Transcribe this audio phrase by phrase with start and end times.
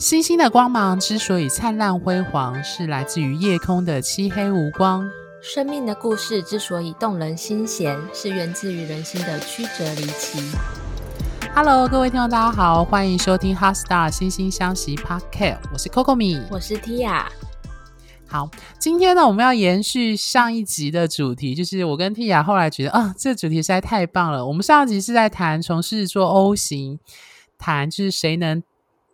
[0.00, 5.06] 星星的光芒之所以灿烂辉煌，是来自于夜空的漆黑无光；
[5.42, 10.40] 生命的故事之所以动人心弦，是源自于人心的曲折离奇。
[11.54, 17.26] Hello，各位听众，大家好，欢迎收听《Heart Star 心星相惜 Podcast》，我是 Coco 米，我是 Tia。
[18.30, 24.46] 好，今天呢，我们要延续上一集的主题，就是我跟 Tia 后来觉得，啊，这主题实在太棒了。
[24.46, 27.00] 我们上一集是在谈从狮子座 O 型，
[27.58, 28.62] 谈就是谁能。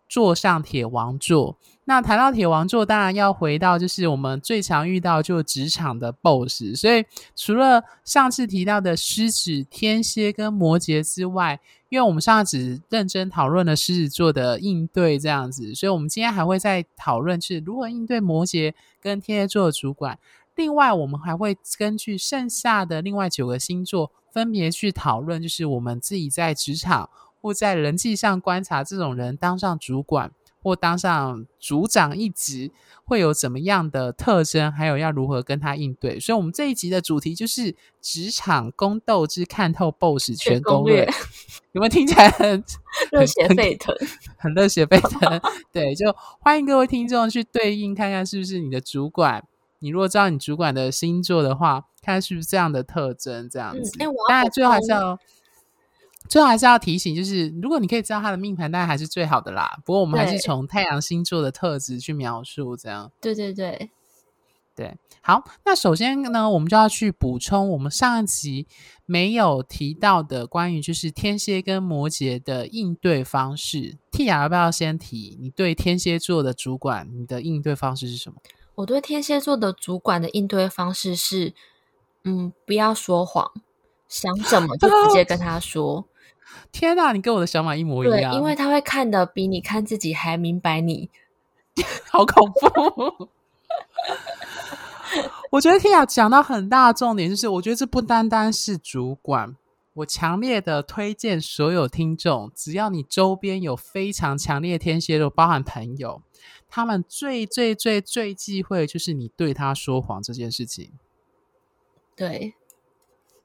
[0.09, 6.77] 坐上铁王座，那谈到铁王座，当然要回到就是我们最常遇到就职场的 BOSS。
[6.77, 11.59] 所以除了上次提到的狮子、天蝎跟摩羯之外，
[11.89, 20.19] 因为我们上次只认真讨论了狮子座的应对这样子，所以我们今天还会再讨论是如何应对摩羯跟天蝎座的主管。
[20.55, 27.09] 另外，我们还会根据剩下的另外九个星座，分别去讨论，就是我们自己在职场。
[27.43, 30.33] 或在人际上观察这种人当上主管
[30.67, 32.72] 或当上组长一职
[33.05, 36.19] 会有怎么样的特征，还有要如何跟他应对。
[36.19, 37.72] 所以，我们这一集的主题就是
[38.03, 41.09] 职场宫斗之看透 BOSS 全攻略。
[41.70, 42.64] 有没有听起来很
[43.12, 43.94] 热血沸腾？
[44.39, 45.41] 很热血沸腾。
[45.70, 49.44] 对，就欢迎各位听众去对应看看是不是你的主管。
[49.78, 53.97] 你如果知道你主管的星座的话，看看是不是这样的特征，这样子。
[53.97, 55.17] 当然、嗯，欸、最后还是要。
[56.28, 59.78] 最后还是要提醒，就是如果你可以知道他的命盘，当然还是最好的啦。
[59.84, 63.10] 不过我们还是从太阳星座的特质去描述，这样。
[63.20, 63.91] 对对对
[64.74, 65.42] 对，好。
[65.64, 68.66] 那首先呢，我们就要去补充我们上一集
[69.06, 73.97] 没有提到的关于就是天蝎跟摩羯的应对方式。
[74.12, 75.38] Tia 要不要先提？
[75.41, 78.36] 你对天蝎座的主管，你的应对方式是什么？
[78.74, 81.54] 我对天蝎座的主管的应对方式是，
[82.24, 83.50] 嗯，不要说谎，
[84.06, 86.06] 想怎么就直接跟他说。
[86.70, 88.33] 天哪，你跟我的想法一模一样。
[88.33, 91.11] 对，因为他会看的比你看自己还明白你，
[92.11, 93.28] 好恐怖。
[95.50, 99.56] 我觉得 Tia 讲到很大的重点，就是我觉得这不单单是主管，
[99.94, 106.22] 我强烈的推荐所有听众，只要你周边有非常强烈的天蝎座，包含朋友，
[106.69, 110.92] 他们最最最最忌讳就是你对他说谎这件事情。
[112.15, 112.54] 对，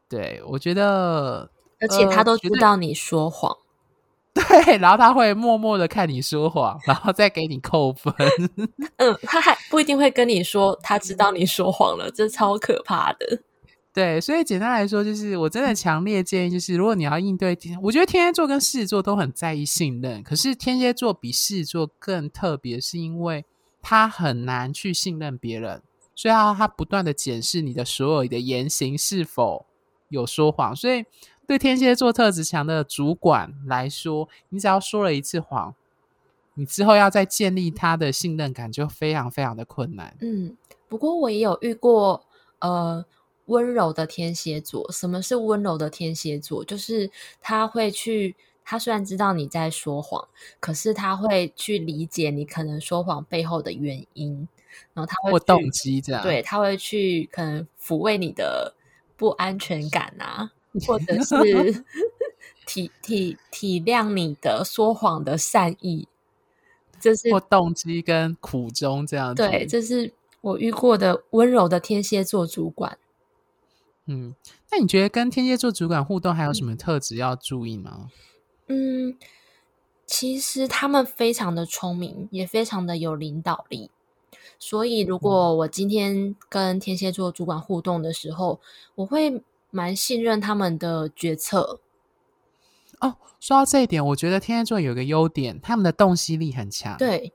[0.08, 1.50] 对，我觉得。
[1.82, 3.58] 而且他都知道你说谎，
[4.34, 8.14] 呃， 对，然后他会默默的看你说谎，然后再给你扣分。
[8.98, 13.42] 嗯，他还不一定会跟你说他知道你说谎了，这超可怕的。
[13.94, 23.44] 对，所以简单来说，就是我真的强烈建议，就是如果你要应对天，我觉得天蝎座跟狮子座都很在意信任，可是天蝎座比狮子座更特别，是因为
[23.82, 25.82] 他很难去信任别人，
[26.16, 29.66] 所以他他不断的检视你的所有的言行是否
[30.08, 31.04] 有说谎，所以。
[31.52, 35.76] 对天蝎座特质强的主管来说，你只要说了一次谎，
[36.54, 40.16] 你之后要再建立他的信任感就非常非常的困难。
[40.22, 40.56] 嗯，
[40.88, 42.24] 不过我也有遇过
[42.60, 43.04] 呃
[43.48, 44.90] 温柔的天蝎座。
[44.94, 46.64] 什么是温柔的天蝎座？
[46.64, 48.34] 就是他会去，
[48.64, 50.26] 他虽然知道你在说谎，
[50.62, 54.48] 可是他会去理解你可能说谎背后的原因，
[54.94, 58.74] 然后他会或动机这样，对，他会去可能抚慰你的
[59.18, 60.54] 不安全感啊。
[60.88, 61.84] 或者是
[62.66, 66.08] 体体体谅你的说谎的善意，
[67.00, 69.42] 这是或动机跟苦衷这样子。
[69.42, 72.98] 对，这是我遇过的温柔的天蝎座主管。
[74.06, 74.34] 嗯，
[74.72, 78.10] 那你觉得跟天蝎座主管互动还有什么特质要注意吗？
[78.68, 79.18] 嗯，
[80.06, 83.92] 其实他们非常的聪明，也非常的有领导力。
[84.58, 88.62] 所以，如果我今天跟天蝎座主管互动的时候，
[88.96, 89.44] 我会。
[89.72, 91.80] 蛮信任他们的决策
[93.00, 93.16] 哦。
[93.40, 96.96] 说到这一点，我觉得天蝎座有个优点，他们的洞悉力很强。
[96.98, 97.34] 对，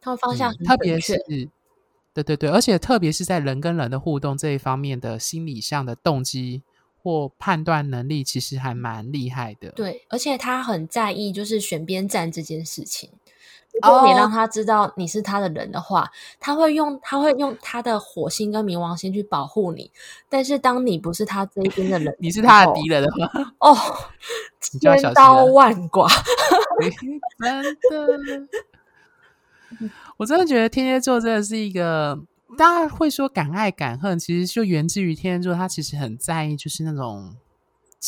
[0.00, 1.16] 他们方向很、嗯、特别是，
[2.12, 6.62] 对对对，而且特别是在人跟人的互动这一方面的心理上的动机
[7.00, 9.70] 或判断能力，其实还蛮厉害的。
[9.70, 13.10] 对，而且他很在意就是选边站这件事情。
[13.82, 16.08] 如果你让他知道你是他的人的话，oh.
[16.40, 19.90] 他会用他会用他的火星跟冥王星去保护你。
[20.28, 23.76] 但是当你不是他这一边的人， 你是他的敌人的话，哦，
[24.60, 26.08] 千刀万剐，
[27.90, 28.48] 真的。
[30.16, 32.18] 我真的觉得天蝎座真的是一个，
[32.56, 37.36] 大家会说敢爱敢恨，其实就源自于天蝎座，他其实很在意就是那种。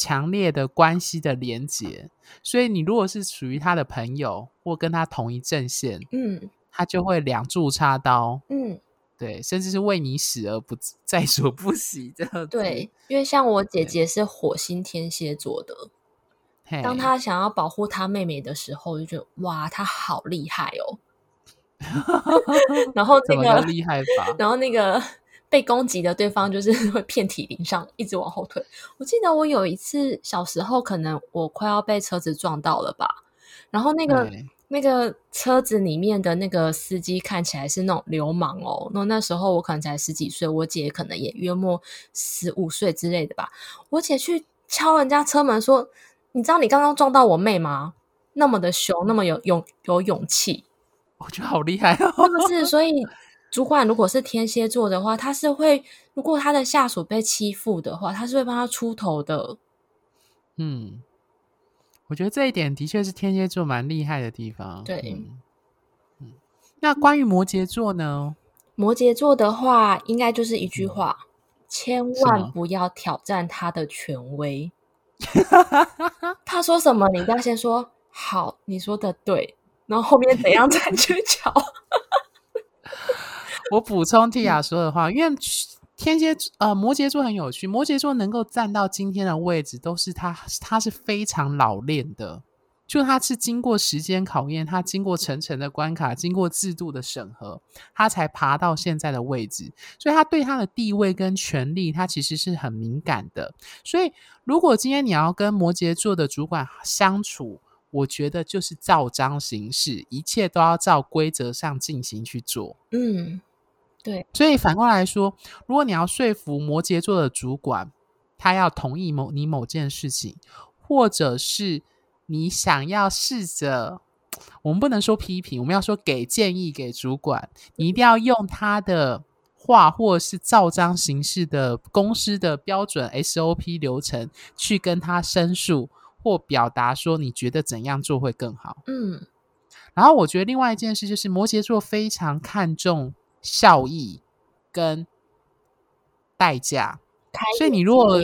[0.00, 2.08] 强烈的关系的连结，
[2.40, 8.78] 所以你如果是属于他的朋友，或跟他同一阵线，嗯，他就会两柱插刀，嗯，
[9.18, 12.46] 对，甚至是为你死而不 在所不惜这样。
[12.46, 15.74] 对，因为像我姐姐是火星天蝎座的，
[16.80, 20.98] 当他想要保护他妹妹的时候，就觉得哇，他好厉害哦。
[22.94, 24.32] 然后那个厉害吧？
[24.38, 25.02] 然后那个
[25.48, 28.64] 被攻击的对方就是会遍体鳞伤，一直往后退。
[28.98, 33.24] 我记得我有一次小时候，可能我快要被车子撞到了吧，
[33.70, 34.30] 然后那个。
[34.70, 38.90] 那个车子里面的那个司机看起来是那种流氓哦。
[38.92, 41.80] 那那时候我可能才十几岁，我姐可能也约莫
[42.12, 43.50] 十五岁之类的吧。
[43.88, 45.88] 我姐去敲人家车门说
[46.32, 47.94] ：“你知道你刚刚撞到我妹吗？”
[48.36, 50.64] 那么的凶，那么有勇有勇气，
[51.16, 52.28] 我觉得好厉害哦。
[52.28, 52.66] 是不是？
[52.66, 52.92] 所以
[53.50, 55.84] 主管如果是天蝎座的话，他是会
[56.14, 59.56] 如果他的下属被欺负的话，他是会帮他出头的。
[60.56, 61.02] 嗯。
[62.10, 64.82] 我觉得这一点的确是天蝎座蛮厉害的地方。
[64.82, 65.38] 对，嗯，
[66.20, 66.32] 嗯，
[66.80, 68.34] 那关于摩羯座呢？
[68.74, 71.28] 摩羯座的话，应该就是一句话：嗯、
[71.68, 74.72] 千万不要挑战他的权威。
[76.46, 79.54] 他说什么，你一定要先说好，你说的对，
[79.84, 81.52] 然后后面怎样 再去瞧。
[83.70, 85.36] 我补充 Tia 说的话，因为。
[86.00, 87.66] 天蝎呃，摩羯座很有趣。
[87.66, 92.40] 摩羯座能够站到今天的位置，都是他，他是非常老练的。
[92.86, 97.60] 就他是经过时间考验，他经过层层的关卡，经过制度的审核，
[97.92, 99.72] 他才爬到现在的位置。
[99.98, 103.52] 所以他对他的地位跟权力，他其实是很敏感的。
[103.82, 104.12] 所以，
[104.44, 107.60] 如果今天你要跟摩羯座的主管相处，
[107.90, 112.76] 我觉得就是照章行事，一切都要照规则上进行去做。
[112.92, 113.40] 嗯。
[114.08, 117.92] 对，所以反过来说，如果你要说服摩羯座的主管，
[118.38, 120.36] 他要同意某你某件事情，
[120.80, 121.82] 或者是
[122.26, 124.00] 你想要试着，
[124.62, 129.22] 我们不能说批评，我们要说给建议给主管，你一定要用他的
[129.54, 135.90] 话，或是照章行事的公司的标准 SOP 流程去跟他申诉
[136.22, 138.78] 或表达说你觉得怎样做会更好。
[138.86, 139.26] 嗯，
[139.92, 143.12] 然后我觉得另外一件事就是摩羯座非常看重。
[143.42, 144.20] 效益
[144.72, 145.06] 跟
[146.36, 147.00] 代价，
[147.58, 148.18] 所以你如果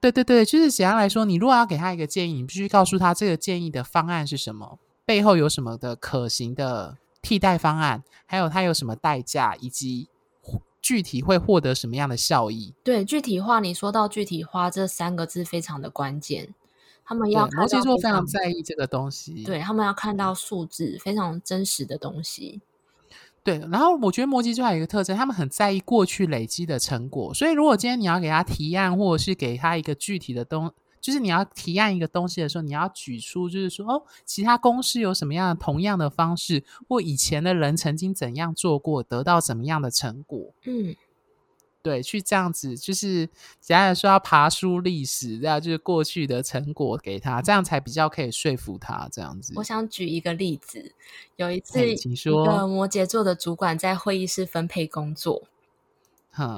[0.00, 10.08] 对对对，就是简单来说，你如果要给他一个建议，你必须告诉他这个建议的方案是什么，背后有什么的可行的替代方案，还有它有什么代价，以及
[10.80, 12.74] 具体会获得什么样的效益。
[12.82, 16.52] 对，具体化，你说到具体化这三个字非常的关键，
[17.04, 22.60] 他们要摩羯座非常在意这个东西，对，他们要看到数字非常真实的东西。
[23.44, 27.34] 对，然后我觉得摩羯座还有一个特征，他们很在意过去累积的成果。
[27.34, 40.54] 所以，如果今天你要给他提案，或者是给他一个具体的东，就是你要提案一个东西的时候，你要举出，就是说，哦，其他公司有什么样的同样的方式，或以前的人曾经怎样做过，得到怎么样的成果。
[40.64, 40.94] 嗯。
[41.82, 43.26] 对，去这样子，就是
[43.60, 49.08] 简单来说，要爬梳历史，这样就是过去的成果给他，这样才比较可以说服他。
[49.10, 50.94] 这样子，我想举一个例子，
[51.36, 55.42] 有一次，一个摩羯座的主管在会议室分配工作，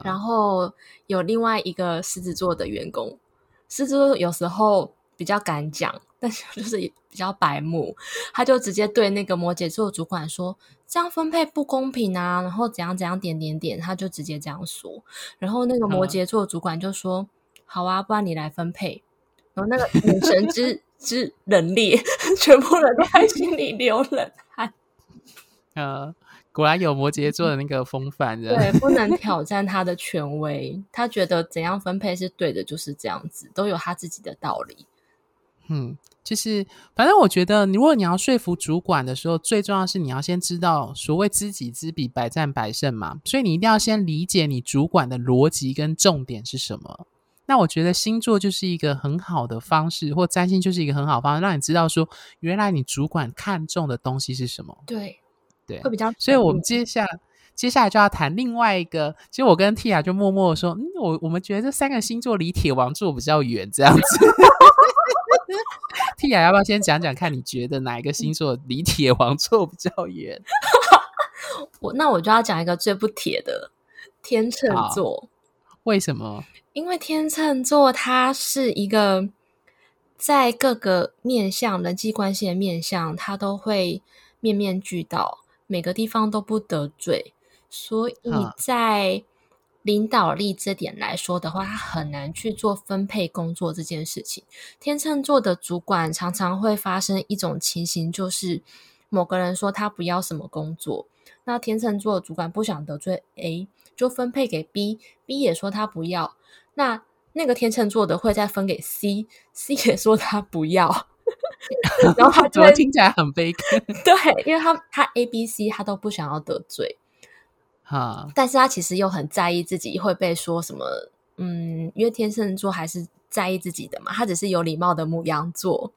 [0.05, 0.75] 然后
[1.07, 3.19] 有另外一个狮子座的员工，
[3.69, 6.03] 狮子座有时候比较敢讲。
[6.21, 7.95] 但是 就是比较白目，
[8.33, 10.57] 他就直接对那个摩羯座主管说
[10.87, 15.03] ：“这样分配不公平啊！”然后怎样怎样点点点，他就直接这样说。
[15.39, 17.29] 然后那个摩羯座主管就说：“嗯、
[17.65, 19.03] 好啊，不然你来分配。”
[19.55, 22.01] 然后那个眼神之 之冷冽，
[22.39, 24.73] 全部人都在心里流冷汗。
[25.75, 26.15] 呃，
[26.53, 30.83] 果然有摩羯座的那个风范，对，不能挑战他的权威。
[30.91, 34.87] 他觉得怎样分配是对的，就是这样子，都有他自己的道理。
[35.69, 35.97] 嗯。
[36.23, 36.67] 就是，
[36.97, 43.21] 反正我觉得，如果你要说服主管的时候，最重要是你要先知道所谓知己知彼，百战百胜嘛。
[43.27, 47.07] 所以你一定要先理解你主管的逻辑跟重点是什么。
[47.45, 52.09] 那我觉得星座就是一个很好的方式，或占星就是一个很好的方式，让你知道说，
[52.41, 54.75] 原来你主管看重的东西是什么。
[54.87, 55.21] 对，
[55.67, 56.11] 对，会比较。
[56.17, 57.21] 所以我们接下来
[57.55, 59.15] 接下来就要谈另外一个。
[59.31, 64.01] 其实我跟 Tia 就默默的说，嗯，我我们觉得这三个星座离铁王座比较远，这样子。
[66.19, 67.33] Tia 要不要先讲讲看？
[67.33, 70.41] 你觉得哪一个星座离铁王座比较远？
[71.81, 73.71] 我那我就要讲一个最不铁的
[74.23, 75.29] 天秤座。
[75.85, 76.45] 为什么？
[76.73, 79.29] 因为天秤座它是一个
[80.17, 84.03] 在各个面向人际关系的面向，它都会
[84.41, 87.35] 面面俱到，每个地方都不得罪，
[87.69, 88.17] 所以
[88.57, 89.25] 在。
[89.85, 94.43] 领导力这点来说的话，他很难去做分配工作这件事情。
[94.81, 98.63] 天秤座的主管常常会发生一种情形，就是
[99.11, 101.07] 某个人说他不要什么工作，
[101.45, 106.35] 那天秤座的主管不想得罪 A，就分配给 B，B 也说他不要。
[106.73, 107.03] 那
[107.35, 111.09] 那个天秤座的会再分给 C，C 也说他不要，
[112.17, 113.85] 然后他就听起来很悲观。
[114.03, 116.97] 对，因为他他 A、B、C 他都不想要得罪，
[117.85, 120.85] 哈，但是他其实又很在意自己会被说什么，
[121.37, 125.93] 嗯，因为天秤座还是在意自己的嘛，他只是有礼貌的牧羊座，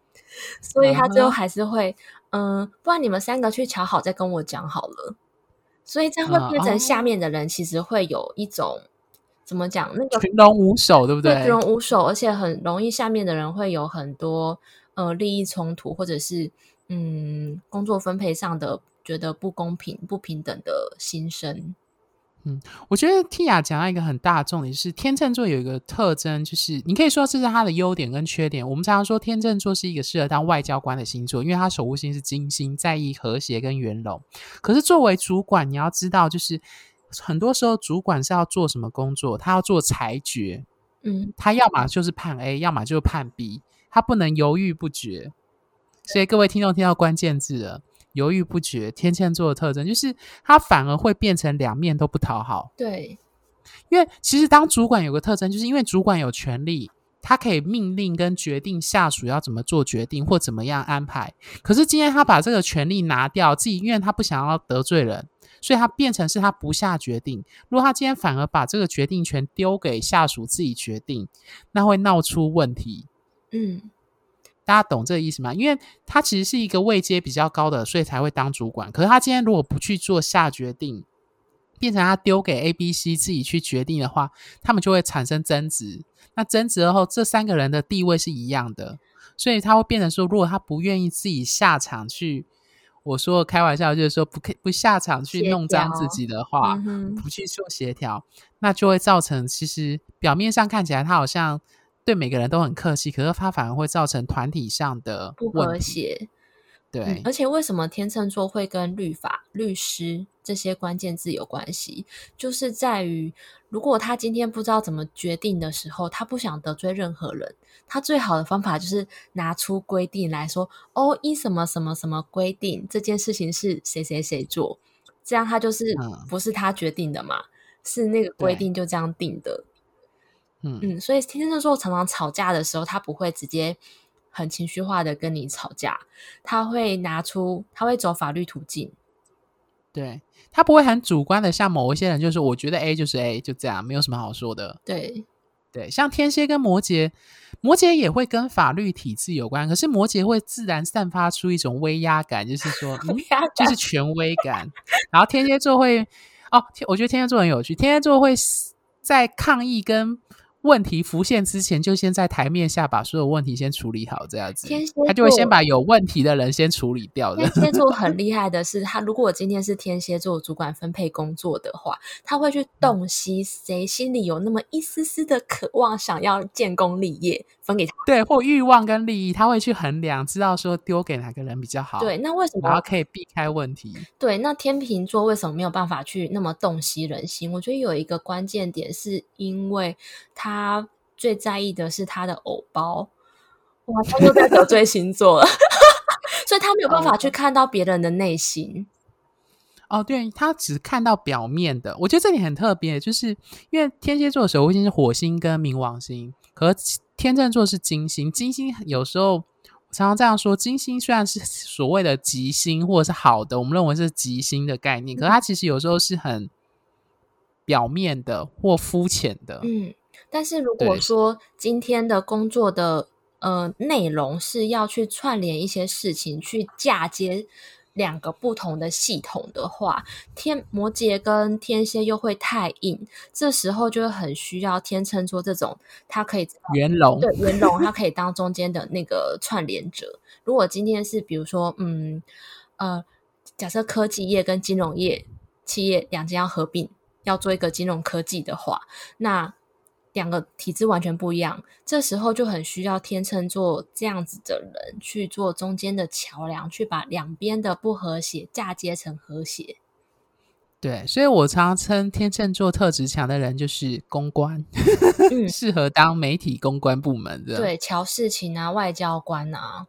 [0.62, 1.96] 所以他最后还是会，
[2.32, 5.16] 嗯、呃，不然你们三个去瞧好再跟我讲好了。
[5.86, 8.82] 所以这样会变成下面的人其实会有一种、哦、
[9.46, 9.90] 怎么讲？
[9.96, 11.34] 那个群龙无首，对不对？
[11.44, 14.60] 群龙无首，而且很容易下面的人会有很多
[14.96, 16.52] 呃利益冲突，或者是
[16.90, 21.74] 嗯工作分配上的觉得不公平、不平等的心声。
[22.44, 28.70] 嗯，我觉得 Tia 讲到一个很大的重点是，天秤座有一个特征，就是你可以说这是他的优点跟缺点。
[28.70, 34.22] 我们常常说天秤座是一个适合当外交官的星座，因为他守护星是金星，在意和谐跟圆融。
[34.62, 36.62] 可是作为主管，你要知道，就是
[37.18, 40.66] 很多时候主管是要做什么工作，他要做裁决。
[41.04, 45.32] 嗯，他要么就是判 A，要么就是判 B，他不能犹豫不决。
[46.04, 47.82] 所以各位听众听到关键字了。
[48.18, 52.74] 犹豫不决，天秤座的特征就是他反而会变成两面都不讨好。
[52.76, 53.20] 对，
[53.90, 56.90] 因为其实当主管有个特征，就是因为主管有权利，
[57.22, 61.32] 他可以命令跟决定下属要怎么做决定或怎么样安排。
[61.62, 65.28] 可是今天他把这个权利拿掉，自己因为他不想要得罪人，
[65.62, 67.44] 所以他变成是他不下决定。
[67.70, 71.28] 如果他今天反而把这个决定权丢给下属自己决定，
[71.72, 73.06] 那会闹出问题。
[73.52, 73.82] 嗯。
[74.68, 75.54] 大家懂这个意思吗？
[75.54, 78.92] 因为他其实是一个位阶比较高的，所以才会当主管。
[78.92, 81.06] 可是他今天如果不去做下决定，
[81.80, 84.32] 变成他丢给 A、B、C 自己去决定的话，
[84.62, 86.04] 他们就会产生争执。
[86.36, 89.00] 那争执后，这三个人的地位是一样的，
[89.38, 92.46] 所以他会变成说，如果他不愿意自己下场去，
[93.04, 98.26] 我说开玩笑就是说不不下场去弄脏自己的话，嗯、不去做协调，
[98.60, 101.62] 那就会造成其实表面上看起来他好像。
[102.08, 106.30] 对每个人都很客气，可是他反而会造成团体上的不和谐。
[106.90, 112.06] 对、嗯，而且为什么天秤座会跟律法、律师这些关键字有关系？
[112.38, 113.34] 就是在于，
[113.68, 117.56] 如果他今天不知道怎么决定的时候，他不想得罪任何人，
[117.90, 124.80] 他最好的方法就是拿出规定来说：“哦，依什么什么什么规定，这件事情是谁谁谁做。”
[125.26, 125.84] 这样他就是
[126.30, 127.38] 不是他决定的嘛？
[127.38, 127.44] 嗯、
[127.84, 129.66] 是那个规定就这样定的。
[130.64, 133.78] 嗯嗯，所以天秤座常常吵架的时候，他不会直接
[134.32, 136.00] 很情绪化的跟你吵架，
[136.44, 138.92] 他会拿出，他会走法律途径。
[139.94, 140.22] 对，
[140.52, 144.80] 他不会很主观的，像某一些人就是我觉得 A 就是 A，就这样，没有什么好说的。
[144.84, 145.26] 对
[145.72, 147.12] 对，像天蝎跟摩羯，
[147.62, 153.18] 摩羯也会跟法律体制有关，可是摩羯会自然散发出一种威压感，就是说，嗯，
[153.56, 154.72] 就是权威感。
[155.12, 156.02] 然后天蝎座会，
[156.52, 158.34] 哦，我觉得天蝎座很有趣，天蝎座会
[159.02, 160.20] 在抗议跟。
[160.68, 167.34] 问题浮现之前，就先在台面下把所有问题先处理好，这样子，天蝎他就会先把有问题的人先处理掉。
[167.36, 177.94] 天蝎座很厉害的是，他如果今天是天蝎座主管分配工作的话，他会去洞悉谁心里有那么一丝丝的渴望，想要建功立业，分给他。
[178.06, 182.00] 对，或欲望跟利益，他会去衡量，知道说丢给哪个人比较好。
[182.00, 182.68] 对，那为什么？
[182.68, 183.96] 然后可以避开问题。
[184.20, 187.52] 对，那天秤座为什么没有办法去那么洞悉人心？
[187.54, 189.96] 我觉得有一个关键点，是因为
[190.36, 190.57] 他。
[191.16, 193.10] 最在意的是他的偶包，
[193.86, 195.48] 哇，他又在得罪星座了，
[196.48, 198.86] 所以他没有办法去看到别人的内心。
[199.90, 201.96] 哦，对，他只看到表面的。
[202.02, 203.38] 我觉得这里很特别，就是
[203.70, 208.30] 因为天蝎座的守护星是火星跟冥王星，可是天秤座是金星。
[208.30, 209.44] 金星有时候我
[209.92, 216.50] 常常这样说，金星虽然是 所谓的吉星或者是好的，我们认为是吉星的概念，可是它其实有时候是很
[217.64, 219.62] 表面的或肤浅的。
[219.64, 219.94] 嗯。
[220.30, 223.08] 但是如果说今天的工作的
[223.40, 227.46] 呃内容是要去串联一些事情，去嫁接
[227.94, 230.06] 两个不同的系统的话，
[230.36, 240.20] 天摩羯跟天蝎又会太硬，这时候就会很需要天秤座这种，它可以圆融，对，圆融，它可以 当中间的那个串联者。
[240.44, 242.22] 如果今天是比如说，嗯
[242.76, 243.04] 呃，
[243.58, 245.26] 假设科技业跟金融业
[245.66, 246.88] 企业两间要合并，
[247.24, 248.82] 要做一个金融科技的话，
[249.18, 249.56] 那
[250.18, 259.78] 两个体制完全不一样，这时候就很需要天秤座这样子的人去做中间的桥梁，去把两边的不和谐嫁接成和谐。
[260.80, 264.66] 对，所以我常常称天秤座特质强的人就是公关，
[265.32, 267.58] 嗯、 适合当媒体公关部门的。
[267.58, 269.88] 对，乔事情啊，外交官啊。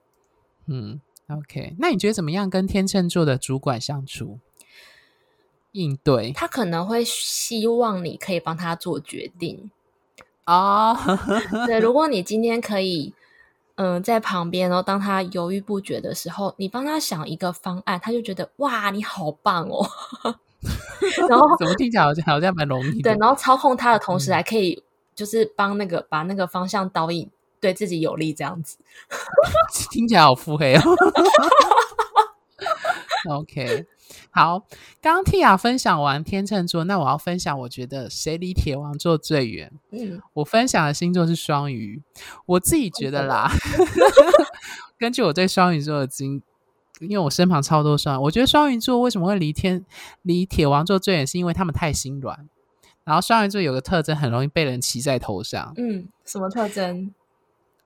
[0.66, 4.40] 嗯，OK，那你觉得怎么样跟天秤座的主管相处？
[5.73, 6.32] 应对？
[6.32, 9.70] 他可能会希望你可以帮他做决定。
[10.49, 10.97] 哦，
[11.67, 13.12] 对，如果你今天可以，
[13.75, 19.87] 嗯、呃，在旁边，然后当他犹豫不决的时候，你帮他想一个方案，他就觉得哇，你好棒哦。
[21.28, 23.14] 然后怎么听起来好像好像蛮容易的？
[23.14, 24.83] 对，然后操控他的同时，还可以
[25.14, 28.78] 就是帮那个、嗯、把那个方向导引对自己有利，这样子。
[29.93, 30.83] 听起来好腹黑哦。
[33.31, 33.87] OK。
[34.31, 34.61] 好，
[35.00, 39.71] 刚刚 Tia 分享完天秤座，那我要分享，我觉得谁离铁王座最远？
[39.91, 42.03] 嗯，我分享的星座是双鱼。
[42.47, 43.50] 我自己觉得啦，
[44.99, 46.43] 根据我对双鱼座的经，
[47.00, 49.85] 因为我身旁超多双，我觉得双鱼座为什么会离天
[50.23, 52.49] 离铁王座最远，是因为他们太心软。
[53.05, 55.73] 然后双鱼座有个特征，很容易被人骑在头上。
[55.77, 57.12] 嗯，什么特征？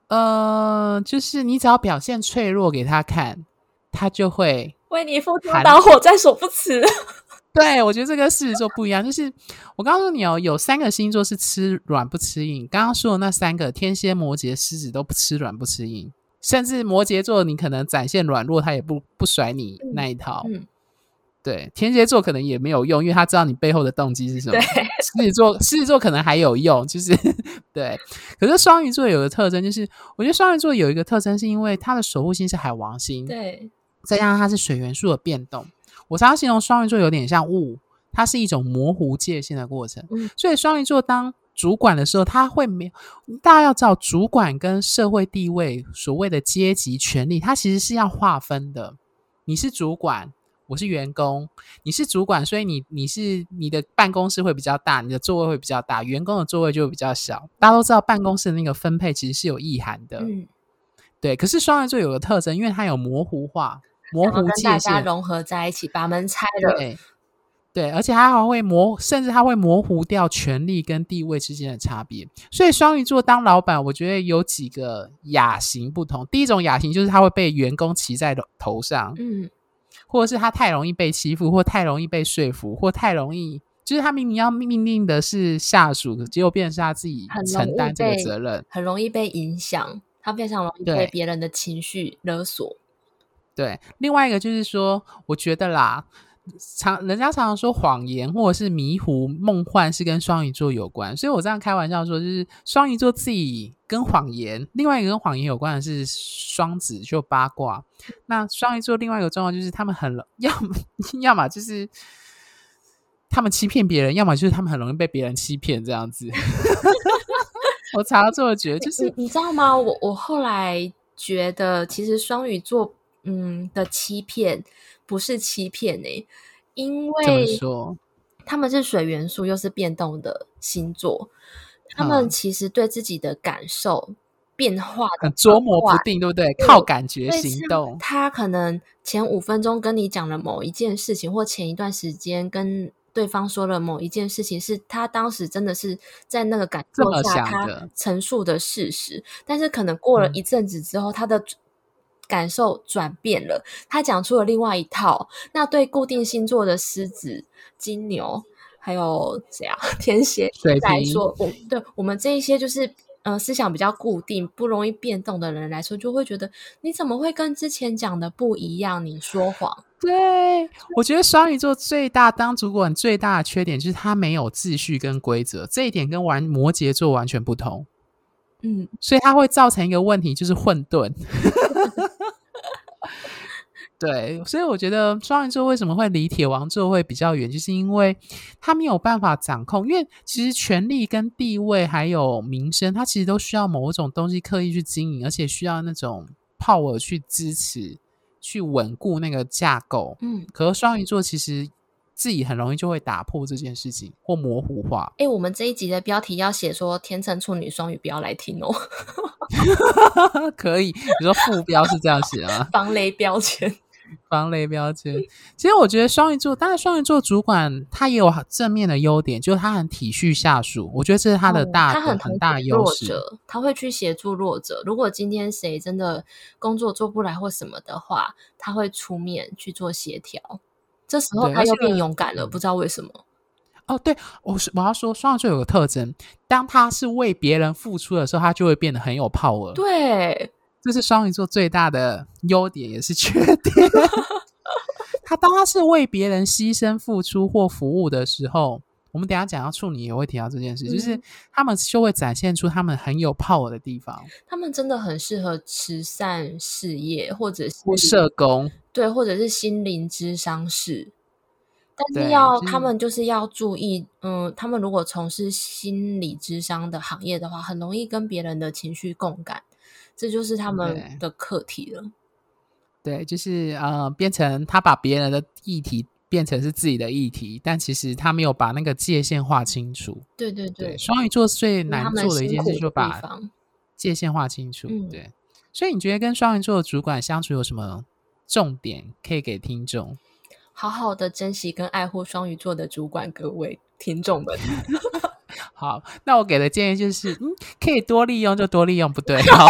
[0.08, 3.44] 呃，就是你只要表现脆弱给他看，
[3.90, 4.76] 他就会。
[4.92, 6.80] 为你赴汤蹈火在所不辞。
[7.52, 9.30] 对，我觉得这个狮子座不一样，就是
[9.76, 12.66] 我告诉你哦，有三个星座是吃软不吃硬。
[12.70, 20.46] 刚刚说的那三个，天蝎、摩羯、狮子都不吃软不吃硬，甚至摩羯座你可能展现软弱，他也不不甩你那一套。
[20.48, 20.66] 嗯，
[21.42, 24.58] 对，天蝎座可能也没有用，因为他知道你背后的动机是什么。
[24.58, 27.14] 狮子座，狮子座可能还有用，就是
[27.74, 27.98] 对。
[28.40, 33.26] 可是双鱼座有个特征，就是我觉得双鱼座有一个特征，是因为它的守护星是海王星。
[33.26, 33.70] 对。
[34.04, 35.66] 再加上它是水元素的变动，
[36.08, 37.78] 我常常形容双鱼座有点像雾，
[38.12, 40.04] 它是一种模糊界限的过程。
[40.10, 48.96] 嗯，所以双鱼座当主管的时候，他会没有，大家要知道，主管跟社会地位所谓的阶级权利，它其实是要划分的。
[49.44, 50.32] 你是主管，
[50.68, 51.48] 我是员工。
[51.82, 57.48] 你是主管，所以你你是你的办公室会比较大，你的座位会比较大，员工的座位就会比较小。
[57.58, 60.20] 大家都知道，办公室的那个分配其实是有意涵的。
[60.20, 60.48] 嗯，
[61.20, 61.36] 对。
[61.36, 63.82] 可是双鱼座有个特征，因为它有模糊化。
[64.12, 66.76] 模糊界限，大家融合在一起，把门拆了。
[66.76, 66.98] 对，
[67.72, 72.28] 对，而且它还会模，甚至它会模糊掉权力跟地位之间的差别。
[72.50, 76.26] 所以双鱼座当老板，我觉得有几个亚型不同。
[76.30, 79.48] 第一种亚型就是他会被员工骑在头上，嗯，
[80.06, 92.76] 或者是他太容易被欺负，或太容易被说服，或太容易，就是他明明要命令的是下属，结果变成是他自己承担这个责任，很容易被影响，他非常容易被别人的情绪勒索。
[93.54, 96.04] 对，另外一个就是说，我觉得啦，
[96.76, 107.84] 常人家常常说谎言或者是迷糊梦幻是跟双鱼座有关，所以我这样开玩笑说，就是双鱼座自己跟谎言，另外一个跟谎言有关的是双子，就八卦。
[108.26, 110.50] 那双鱼座另外一个状况就是他们很要
[111.20, 111.88] 要么就是
[113.30, 116.28] 他们欺骗别人，要么就是他们很容易被别人欺骗这样子。
[117.96, 119.76] 我常常这么觉得，就是，你知道吗？
[119.76, 122.94] 我我后来觉得，其实双鱼座。
[123.24, 124.64] 嗯的欺骗
[125.06, 126.26] 不是欺骗呢、欸，
[126.74, 127.58] 因为
[128.44, 131.28] 他们是水元素，又是变动的星座，
[131.90, 134.14] 他们其实对自己的感受
[134.56, 136.52] 变化的捉摸不定，对不对？
[136.66, 137.96] 靠感觉行动。
[138.00, 151.44] 他可能前五分钟跟你讲了某一件事情，或前一段时间跟对方说了某一件事情，是他当时真的是在那个感受下他陈述的事实，但是可能过了一阵子之后，嗯、他的。
[152.32, 155.28] 感受转变了，他讲出了另外一套。
[155.52, 157.44] 那对固定星座的狮子、
[157.76, 158.42] 金牛，
[158.78, 162.90] 还有怎样 天蝎来说，我对我们这一些就是
[163.22, 169.04] 呃思想比较固定、不容易变动的人来说，就会觉得你怎么会跟之前讲的不一样？
[169.04, 169.84] 你说谎。
[170.00, 177.84] 对，我觉得双鱼座最大当主管最大的缺点就是他没有秩序跟规则，这一点跟玩摩羯座完全不同。
[178.64, 181.12] 嗯，所以它会造成一个问题，就是混沌。
[183.98, 188.16] 对，所以我觉得双鱼座为什么会离铁王座会比较远，就是因为
[188.60, 189.86] 他没有办法掌控。
[189.86, 196.26] 因为其实权力跟地位还有名声，它其实都需要某一种东西刻意去经营，而且需要那种
[196.58, 197.96] power 去支持、
[198.40, 200.18] 去稳固那个架构。
[200.20, 201.70] 嗯，可是双鱼座其实
[202.12, 205.12] 自己很容易就会打破这件事情或模糊化。
[205.18, 208.74] 哎，我们这一集的标题要写说天秤处女双鱼，不要来听哦。
[210.56, 210.86] 可以，
[211.20, 212.68] 你说副标是这样写啊？
[212.72, 213.76] 防雷标签。
[214.28, 215.14] 防雷标签，
[215.56, 223.18] 其实我觉得双鱼座，当然双鱼座主管他也有正面的优点，就是他很体恤下属，我觉得这是他的大、嗯、他很，很大的优势。
[223.46, 226.26] 他会去协助弱者，如果今天谁真的
[226.58, 230.60] 工作做不来或什么的话，他会出面去做协调。
[231.08, 233.10] 这时候他又变勇敢了，不知道为什么。
[233.94, 236.14] 哦，对，我是我要说，双鱼座有个特征，
[236.48, 239.72] 当他是为别人付出的时候，他就会变得很有 power。
[239.74, 240.50] 对。
[240.84, 243.56] 这是双鱼座最大的优点，也是缺点。
[245.22, 251.20] 他当他是为别人牺牲、付出或服务的时候，我们等一下讲到处女也会提到这件事，嗯、就是
[251.52, 254.20] 他们就会展现出他们很有 power 的地方。
[254.44, 261.12] 他们真的很适合慈善事业，或者是社工，对，或者是心灵之商室。
[262.14, 269.62] 但是要、他们就是要注意，嗯，他们如果从事心理智商的行业的话，很容易跟别人的情绪共感，
[270.16, 272.02] 这就是他们的课题了。
[273.02, 276.06] 对，对就是呃，变成他把别人的议题。
[276.32, 280.22] 变成是自己的议题，但其实他没有把那个界限划清楚。
[280.34, 283.20] 对对对，双鱼座最难做的一件事，就把
[283.98, 284.88] 界限划清楚。
[284.90, 285.30] 嗯、对，
[285.74, 288.06] 所以你觉得跟双鱼座的主管相处有什么
[288.46, 290.16] 重点可以给听众？
[290.72, 294.58] 好好的珍惜跟爱护双鱼座的主管，各位听众们。
[295.74, 299.42] 好，那我给的建议就是，嗯，可以多利用就多利用，不对。
[299.52, 299.68] 好。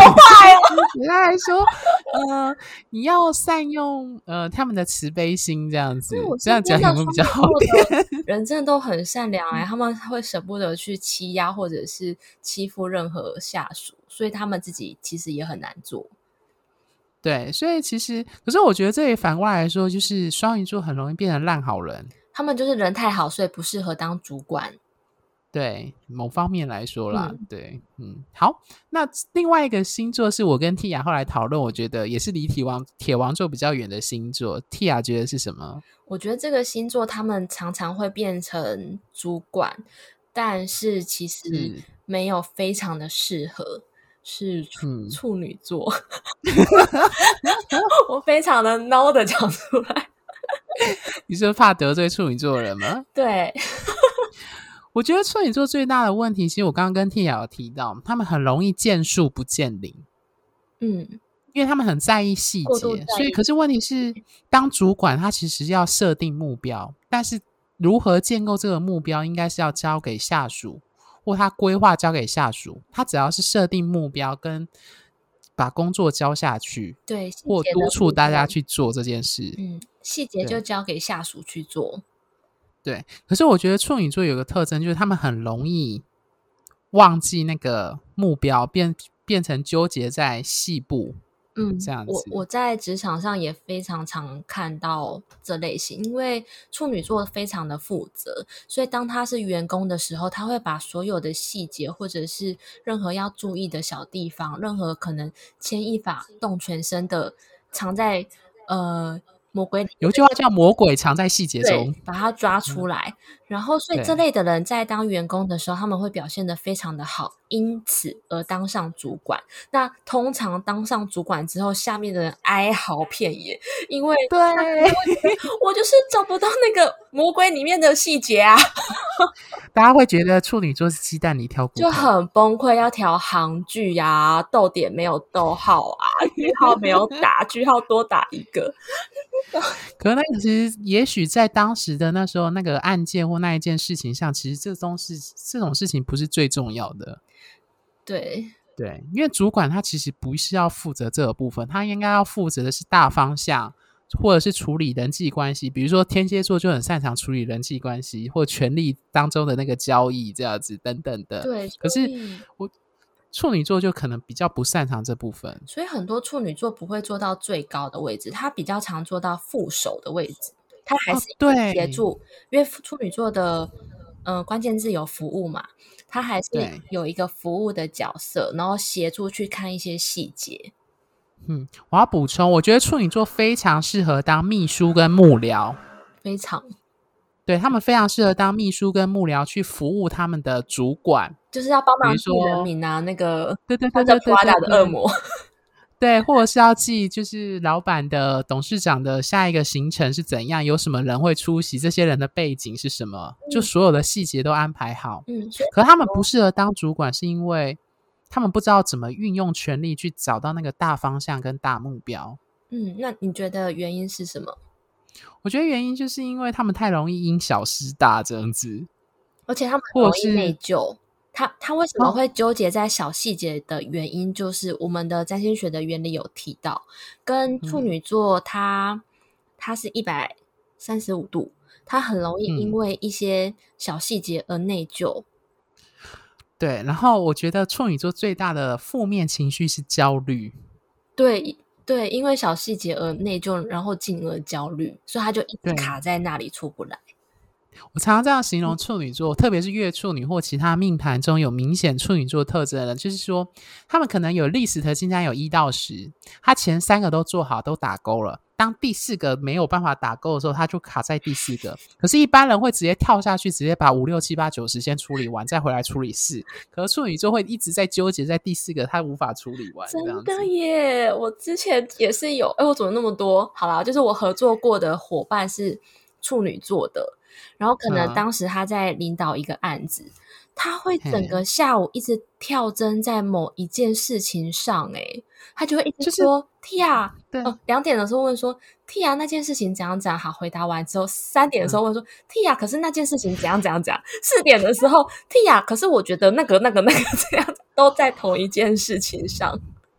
[0.95, 1.65] 简单 来说，
[2.29, 2.55] 呃，
[2.91, 8.07] 你要善用呃他们的慈悲心，这样子，这样讲比较好点？
[8.27, 16.07] 人真的都很善良哎、欸，他们会舍不得去欺压或者是欺负任何下属，所以他们自己其实也很难做。
[17.23, 22.09] 对，所以其实，可是我觉得这也反过来说，就是双鱼座很容易变成烂好人。
[22.35, 24.75] 他们就是人太好，所以不适合当主管。
[25.53, 34.63] 对某方面来说啦，嗯对，嗯，好，那另外一个星座是我跟 Tia 后来讨论，我觉得也是离铁王铁王座比较远的星座。
[34.63, 35.83] Tia 觉得是什么？
[36.07, 39.85] 我觉得这个星座他们常常会变成主管，
[40.33, 43.83] 但是其实没有非常的适合，
[44.23, 45.93] 是处、嗯、处女座。
[48.09, 50.09] 我非常的孬的讲出来，
[51.27, 53.05] 你是怕得罪处女座的人吗？
[53.15, 53.53] 对。
[54.95, 59.95] 我觉得处女座最大的问题，其实我刚刚跟 Tia 有提到，他们很容易见树不见林。
[60.81, 61.19] 嗯，
[61.55, 64.15] 因为他们很在意细节，所以可是问题是，
[64.51, 67.41] 当主管他其实要设定目标，但是
[67.79, 70.83] 如何建构这个目标，应该是要交给下属，
[71.25, 72.83] 或他规划交给下属。
[72.91, 74.67] 他只要是设定目标跟
[75.55, 82.03] 把工作交下去，对，或督促大家去做这件事，嗯，细节就交给下属去做。
[82.83, 86.03] 对，可是我觉得处女座有个特征，就是他们很容易
[86.91, 91.15] 忘记那个目标，变变成纠结在细部，
[91.55, 92.13] 嗯，这样子。
[92.13, 107.35] 我我在职场上也非常常看到这类型，因为处女座非常的负责，所以当他是员工的时候，他会把所有的细节或者是任何要注意的小地方，任何可能牵一发动全身的，
[107.71, 108.27] 藏在
[108.69, 109.21] 呃。
[109.53, 113.05] 魔鬼有句话叫“魔鬼藏在细节中”，把它抓出来。
[113.07, 113.17] 嗯、
[113.49, 119.41] 然后，所以这类的人在当员工的时候，他们会表现得非常的好，因此而当上主管。
[119.71, 124.39] 那通常当上主管之后，下面的人哀嚎遍野，因为对，
[125.61, 128.57] 我就是找不到那个魔鬼里面的细节啊。
[129.75, 136.05] 大家会觉得处女座是鸡蛋里挑骨头，就很崩溃，要调行距呀、啊，逗点没有逗号啊，
[136.43, 138.75] 句号没有打，句号多打一个。
[139.99, 145.15] 可能那其实，也许在当时的那时候，那个案件或那一件事情上，其实这东西
[145.51, 147.21] 这种事情不是最重要的。
[148.05, 153.75] 对对，因为主管他其实不是要负责这个部分，他应该要负责的是大方向，
[154.19, 155.69] 或者是处理人际关系。
[155.69, 161.43] 比如说天蝎座就很擅长处理人际关系，或权力当中的那个交易这样子等等的。
[161.43, 162.09] 对，可是
[162.57, 162.71] 我。
[163.33, 170.53] 处女座就可能比较不擅长这部分，所以很多处女座不会做到最高的位置，他比较常做到副手的位置，
[170.85, 173.71] 他还是对协助，哦、因为处女座的
[174.25, 175.65] 嗯、呃、关键字有服务嘛，
[176.07, 176.51] 他还是
[176.91, 180.73] 有一个服务的角色，然后协助去看一些细节。
[181.49, 185.75] 嗯，我要补充，我觉得处女座非常适合当秘书跟幕僚，
[186.23, 186.63] 非常。
[187.45, 195.11] 对，他们非常适合当秘书跟幕僚去服务他们的主管，就是要帮忙说人民啊，那个对对对对对对的恶魔，
[195.99, 205.25] 对，或者是要记就是老板的董事长的下一个行程是怎样，有什么人会出席，这些人的背景是什么，嗯、就所有的细节都安排好。
[205.27, 207.77] 嗯，可他们不适合当主管，是因为
[208.31, 212.39] 他们不知道怎么运用权力去找到那个大方向跟大目标。
[212.71, 214.57] 嗯，那你觉得原因是什么？
[215.43, 218.87] 我觉得原因就是因为他们太容易因小失大这样子，
[219.47, 220.97] 而且他们很容易内疚。
[221.33, 226.83] 他他为什么会纠结在小细节的原因，就是我们的占星学的原理有提到，
[227.25, 229.03] 跟处女座他
[229.57, 230.37] 他是一百
[230.77, 231.51] 三十五度，
[231.87, 235.25] 他很容易因为一些小细节而内疚。
[236.59, 240.53] 对，然后我觉得处女座最大的负面情绪是焦虑。
[241.17, 241.57] 对。
[241.85, 246.99] 对，因为小细节而内疚，然后进而焦虑，所以他就一直卡在那里出不来。
[247.93, 253.49] 我常常这样形容处女座，特别是月处女或其他命盘中有明显处女座特征的人，就是说
[253.89, 256.11] 他们可能有历史的金星有一到十，
[256.43, 258.41] 他前三个都做好，都打勾了。
[258.55, 261.77] 当第四个没有办法打勾的时候，他就卡在第四个。
[261.99, 266.41] 可是，一般人会直接跳下去，直接把五六七八九十先处理完，再回来处理四。
[266.71, 269.89] 可是处女座会一直在纠结在第四个，他无法处理完。
[269.91, 271.13] 真的耶！
[271.13, 273.51] 我之前也是有，哎，我怎么那么多？
[273.53, 275.81] 好啦，就是我合作过的伙伴是
[276.21, 277.19] 处女座的，
[277.57, 280.03] 然后可能当时他在领导一个案子。
[280.05, 280.13] 嗯
[280.55, 288.55] 他会整个下午一直跳针在某一件事情上，诶他就会一直说 Tia，对，两点的时候问说
[288.87, 299.59] Tia 那件事情怎样怎样，好，回答完之后，三点的时候问说 Tia，可是那件事情怎样怎样怎样，四点的时候 Tia，可是我觉得那个那个那个这样都在同一件事情上。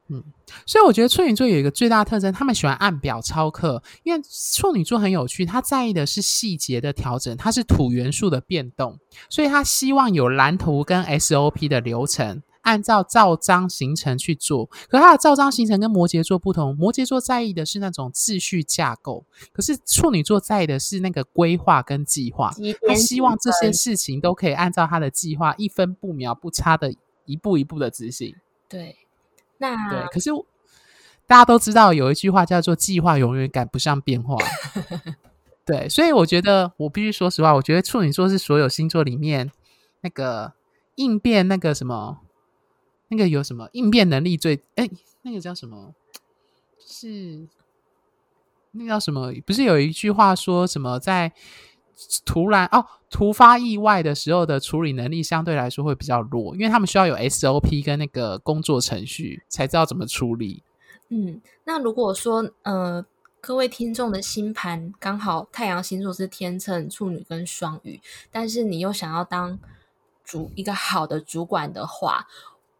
[0.09, 0.21] 嗯，
[0.65, 3.81] 所以我觉得处女座有一个最大特征，他们喜欢按表操课。
[4.03, 4.21] 因为
[4.53, 14.65] 处女座很有趣，他在意的是细节的调整，它是土元素的变动，所以他希望有蓝图跟 SOP 的流程，按照照章行程去做。
[14.89, 22.53] 可是他的照章行程跟摩羯座不同，摩羯座在意的是那种秩序架构，可是处女座在意的是那个规划跟计划。
[22.85, 26.93] 他希望这些事情都可以按照他的计划，一分不秒不差的
[27.25, 28.35] 一步一步的执行。
[28.67, 28.97] 对。
[29.57, 30.29] 那对，可是
[31.25, 34.37] 大家都知道有一句话叫做“计划永远赶不上变化
[35.65, 39.51] ”。对，所以我觉得我必须说实话，我觉得处女座是所有星座里面
[40.01, 40.53] 那个
[40.95, 42.19] 应变那个什么，
[43.07, 44.89] 那个有什么应变能力最哎，
[45.21, 45.93] 那个叫什么？
[46.85, 47.47] 是
[48.71, 49.33] 那个叫什么？
[49.45, 51.31] 不是有一句话说什么在？
[52.25, 60.63] 突然哦，突发意外的时候的处理能力相对来说会比较弱，因为他们需要有 SOP 跟那个工作程序才知道怎么处理。
[61.09, 63.05] 嗯，那如果说呃，
[63.39, 67.99] 各位听众的星盘刚好太阳星座是天秤、处女跟双鱼，
[68.31, 69.59] 但是你又想要当
[70.23, 72.27] 主一个好的主管的话，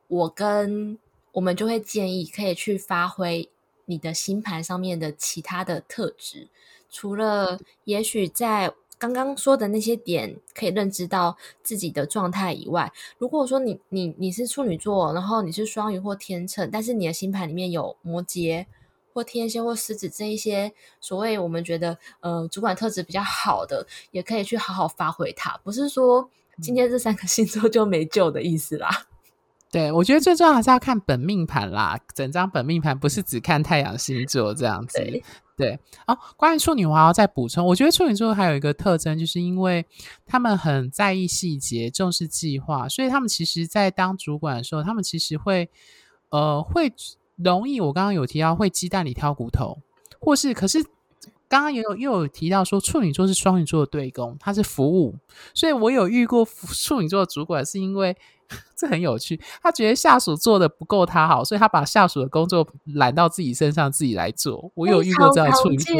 [0.07, 0.97] 我跟
[1.33, 3.49] 我们就会建议可以去发挥
[3.85, 6.47] 你的星盘上面的其他的特质，
[6.89, 8.73] 除了也许在
[9.03, 18.65] 刚刚说的那些点可以认知到自己的状态以外，如果说你你你是处女座，然后你是双鱼或天秤，但是你的星盘里面有摩羯
[19.11, 25.59] 或天蝎或狮子这一些所谓我们觉得呃主管特质比较好的，也可以去好好发挥它。
[25.65, 26.29] 不是说
[26.61, 28.89] 今天这三个星座就没救的意思啦。
[29.69, 35.21] 对，我觉得最重要还是要看本命盘啦，整张本命盘不是只看太阳星座这样子。
[35.55, 37.65] 对哦，关于处女，我还要再补充。
[37.65, 39.85] 我觉得处女座还有一个特征，就是因为
[40.25, 45.69] 他们很在意细节，重视计划，所以他们其实，在当主管的时候，他们其实会
[46.29, 46.91] 呃会
[47.35, 47.79] 容易。
[47.79, 49.77] 我刚刚有提到会鸡蛋里挑骨头，
[50.19, 50.83] 或是可是
[51.53, 55.15] 刚刚也有又有提到说处女座是双鱼座的对宫，他是服务，
[55.53, 58.17] 所以我有遇过处女座的主管是因为。
[58.77, 64.69] 这很有趣，他觉得下属做的不够他好，所以他把下属的工作揽到自己身上，自己来做。
[64.75, 65.95] 我有遇过这样的处女座，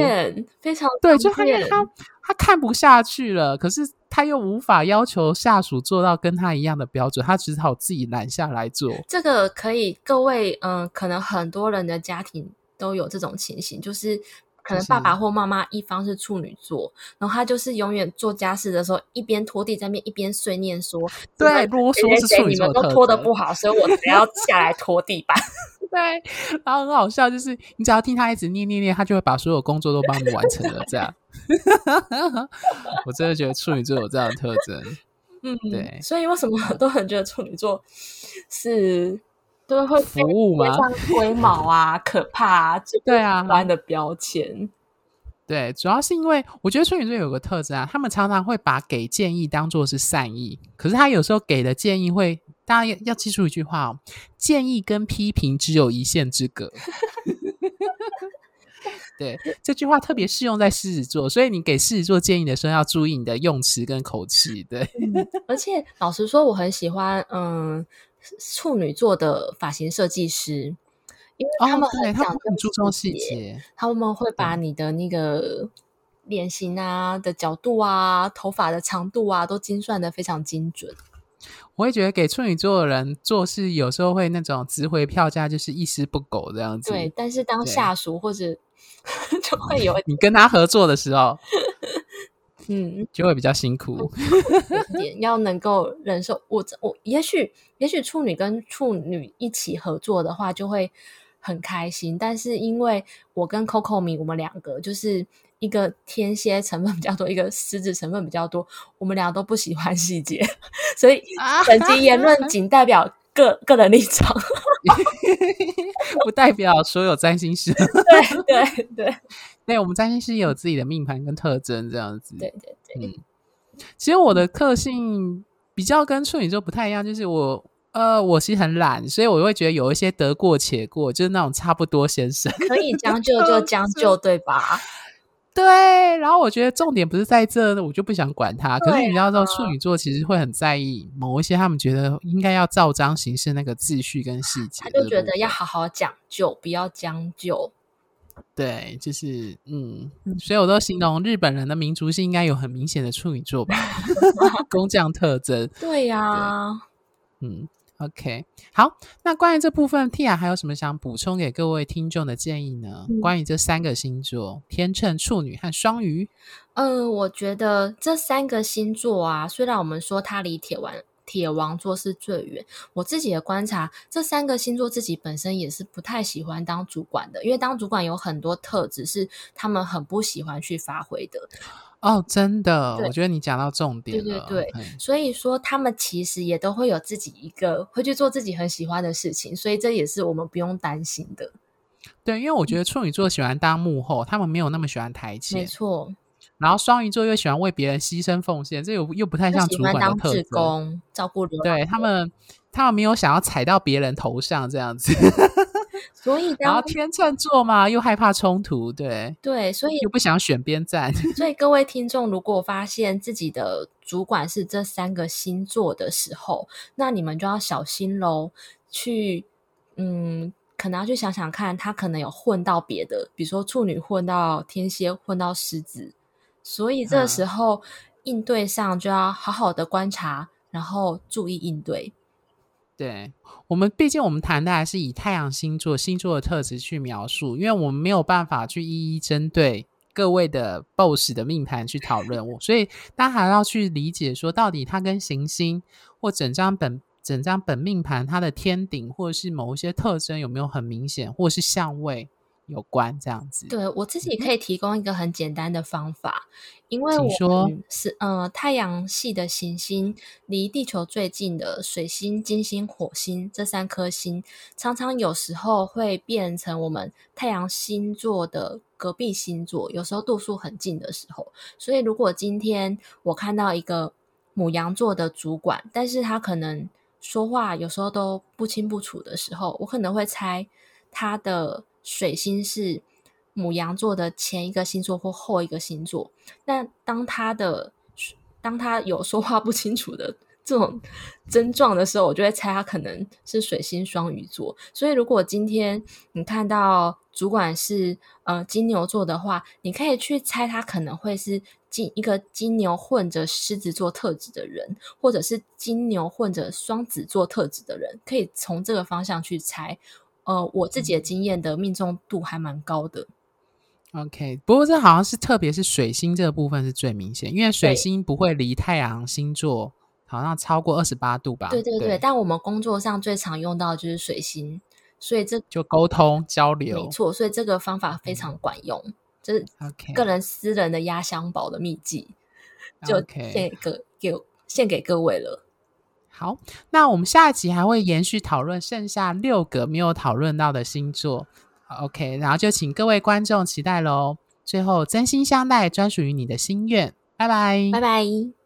[0.62, 1.90] 非常对，就他他
[2.22, 8.94] 他看不下去了，可是他又无法要求下属做到跟他一样的标准，他只好自己揽下来做。
[9.08, 14.22] 这个可以，各位，嗯、呃，可能很多人的家庭都有这种情形，就是。
[14.64, 21.02] 可能爸爸或妈妈一方是处女座，然后他就是永远做家事的时候，一边拖地在那边，一边碎念说
[21.38, 25.38] ：“对，啰嗦是处女座，你们都拖得不好，所以我只要下来拖地板。
[25.94, 26.00] ”对，
[26.66, 30.84] 然后很好笑，就是你只要听他一直念念念，他就会把所有工作都帮你完成了。
[30.88, 31.14] 这样，
[33.06, 34.98] 我真的觉得处女座有这样的特征。
[35.44, 37.84] 嗯，对，所以为什么很多人觉得处女座
[38.50, 39.20] 是？
[39.68, 40.78] 都会服务吗？
[41.14, 42.84] 龟毛啊，可怕啊！
[43.06, 44.70] 对啊，关的标签。
[45.46, 54.00] 对，主要是因为我觉得处女座有个特质啊，他们常常会把给建议当做是善意，可是他有时候给的建议会，大家要要记住一句话哦：
[54.38, 56.72] 建议跟批评只有一线之隔。
[59.20, 64.64] 对，这句话特别适用在狮子座，所以你给狮子座建议的时候要注意你的用词跟口气。
[64.64, 67.86] 对，嗯、而且老实说，我很喜欢，嗯。
[68.40, 70.76] 处女座的发型设计师，
[71.38, 75.70] 因为他们很讲究、哦、很注重细节，他们会把你的那个
[76.26, 80.96] 脸型啊的角度啊、头发的长度啊，都精算的非常精准。
[81.76, 86.92] 我会觉得给处女座的人做事，有时候会那种值回票价，就是一丝不苟这样子。
[86.92, 88.56] 对，但是当下属或者
[89.44, 91.38] 就会有 你跟他合作的时候。
[92.68, 94.12] 嗯，就会比较辛苦，
[94.98, 96.42] 点要能够忍受。
[96.48, 100.92] 我我也许也许处女跟处女一起合作的话，就会
[101.40, 102.18] 很开心。
[102.18, 105.26] 但是因为我跟 Coco 米，我们两个就是
[105.60, 110.42] 一个天蝎成分比较多，一个狮子成分比较多，我们俩都不喜欢细节，
[110.98, 111.22] 所以
[111.68, 114.36] 本集言论仅代表个个人立场，
[116.26, 117.74] 不代表所有占星师。
[117.74, 117.86] 对
[118.46, 119.16] 对对，
[119.66, 122.36] 对，我们占星师也有自己的命盘跟特征，这样子。
[122.38, 123.14] 对对对，嗯，
[123.98, 125.44] 其实我的个性
[125.74, 127.66] 比较跟处女座不太一样，就是我。
[127.94, 134.80] 呃，我是很懒，所以我会觉得有一些得过且过，就是那种差不多先生，可以将就就将就，对吧？
[135.54, 136.18] 对。
[136.18, 138.80] 然后我觉得重点不是在这，我就不想管他。
[138.80, 147.72] 可是你知道，处女座其实会很在意某一些他们觉得应该要照章行事那个秩序跟细节，他就觉得要好好讲究，不要将就。
[148.56, 153.76] 对，就是嗯，所以我都形容日本人的民族性应该有很明显的处女座吧，
[154.70, 155.70] 工匠特征。
[155.80, 156.82] 对呀、啊，
[157.42, 157.68] 嗯。
[158.00, 163.06] OK，好，那关于这部分，Tia 还有什么想补充给各位听众的建议呢？
[163.08, 166.30] 嗯、关于这三个星座：天秤、处女和双鱼。
[166.74, 170.94] 嗯、呃，我觉得这三个星座啊，虽然我们说它离铁王
[171.26, 181.40] 铁王座是最远，我自己的观察，这三个星座自己本身也是不太喜欢当主管的，因为当主管有很多特质是他们很不喜欢去发挥的。
[182.04, 184.24] 哦，真的，我觉得你讲到重点了。
[184.24, 191.54] 对对对，嗯、所以说他们其实也都会有自己一个会去做自己很喜欢的事情，所以这也是我们不用担心的。
[192.26, 195.60] 对，因为我觉得处女座喜欢当幕后，他们没有那么喜欢台前。
[195.62, 196.14] 没错。
[196.58, 200.44] 然后双鱼座又喜欢为别人牺牲奉献，这又又不太像主管的特质。
[200.52, 201.58] 工，照顾人。
[201.64, 202.32] 对他们，
[202.72, 205.14] 他们没有想要踩到别人头上这样子。
[206.14, 211.14] 所以，然后天秤座嘛，又害怕冲突，对对，所以又不想选边站。
[211.36, 218.52] 所以各位听众，如果发现自己的主管是这三个星座的时候，那你们就要小心喽。
[218.90, 219.46] 去，
[219.96, 226.14] 嗯，可能要去想想看，他可能有混到别的，比如说处女混到天蝎，混到狮子。
[226.62, 227.82] 所以这时候
[228.24, 232.14] 应对上就要好好的观察，然后注意应对。
[233.04, 233.34] 对，
[233.68, 245.84] 我们毕竟我们谈的还是以太阳星座星座的特质去描述，因为我们没有办法去一一针对各位的 boss 的命盘去讨论，我所以大家还要去理解说，到底它跟行星
[246.22, 252.30] 或整张本整张本命盘它的天顶或者是某一些特征有没有很明显，或是相位。
[252.68, 256.48] 有关这样子，对，我自己可以提供一个很简单的方法，
[256.88, 264.42] 因为我们是呃太阳系的行星离地球最近的水星、金星、火星这三颗星，
[264.78, 271.52] 常常有时候会变成我们太阳星座的隔壁星座，有时候度数很近的时候。
[271.78, 274.14] 所以如果今天我看到一个
[274.54, 280.66] 母羊座的主管，但是他可能说话有时候都不清不楚的时候，我可能会猜
[281.12, 281.84] 他的。
[282.04, 283.02] 水星是
[283.54, 286.32] 母羊座的前一个星座或后一个星座，
[286.66, 287.92] 那当他的
[288.62, 290.36] 当他有说话不清楚的
[290.66, 291.00] 这种
[291.50, 294.76] 症状的时候，我就会猜他可能是水星双鱼座。
[294.94, 310.00] 所以，如果今天你看到主管是呃金牛座的话，你可以去猜他可能会是金一个金牛混着狮子座特质的人，或者是金牛混着双子座特质的人，可以从这个方向去猜。
[310.44, 313.28] 呃，我自己的经验的命中度还蛮高的。
[314.14, 319.92] OK，不过这好像是特别是水星这个部分是最明显，因为水星不会离太阳星座
[320.26, 321.70] 好像超过二十八度吧？
[321.70, 324.80] 对对对，对，但我们工作上最常用到的就是水星，
[325.20, 332.28] 所以这就沟通交流，没错，所以这个方法非常管用，嗯、就是 OK 个人私人的压箱宝的秘籍.
[333.06, 334.34] 就献给给
[334.66, 335.63] 献给各位了。
[336.36, 336.58] 好，
[336.90, 341.46] 那我们下一集还会延续讨论剩下六个没有讨论到的星座
[342.02, 344.38] ，OK，然后就请各位观众期待喽。
[344.66, 348.63] 最后真心相待，专属于你的心愿，拜拜，拜拜。